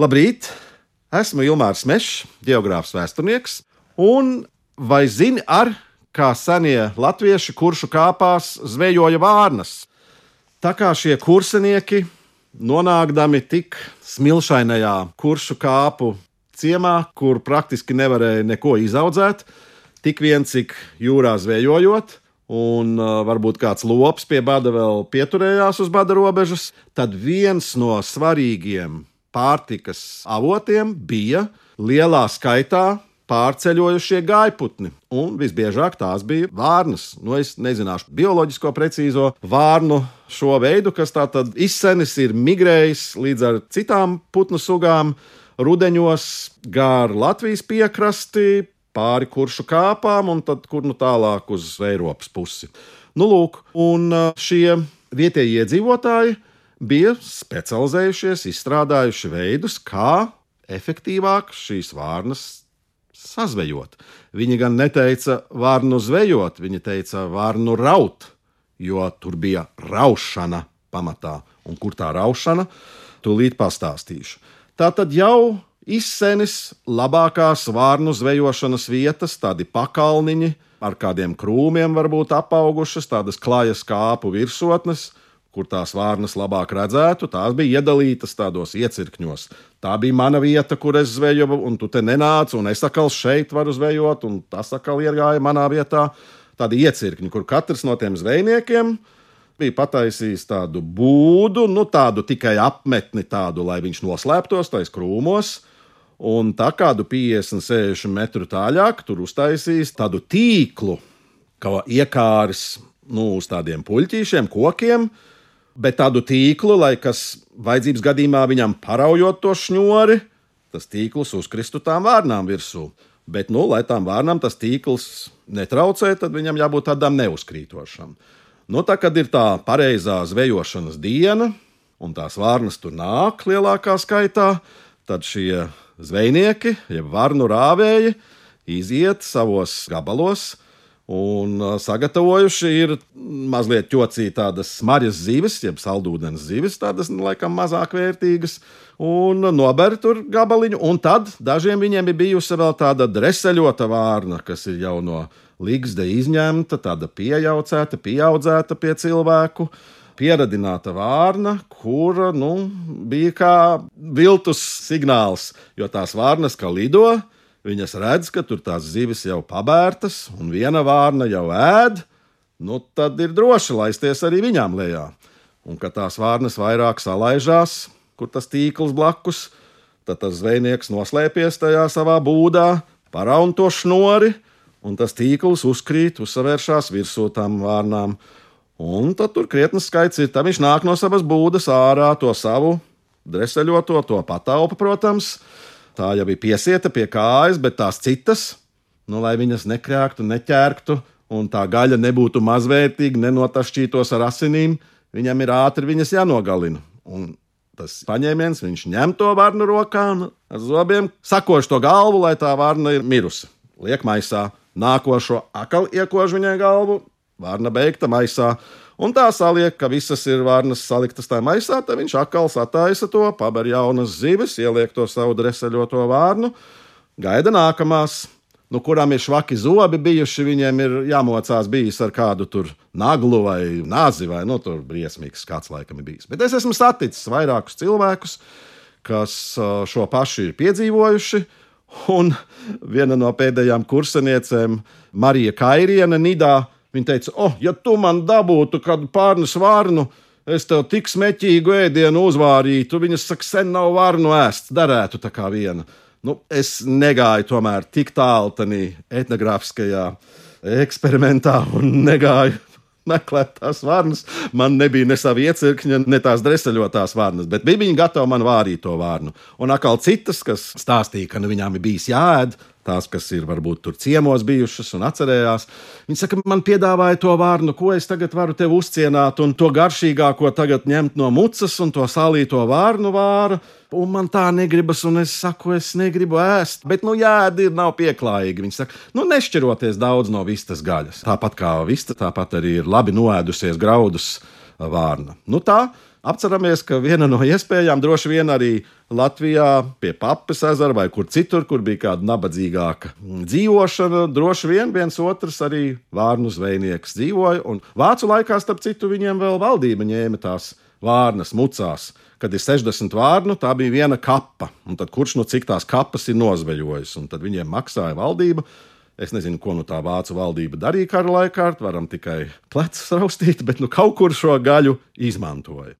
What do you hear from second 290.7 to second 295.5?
gaļas. Tāpat kā vista, tāpat arī ir labi noēdusies graudus vārna.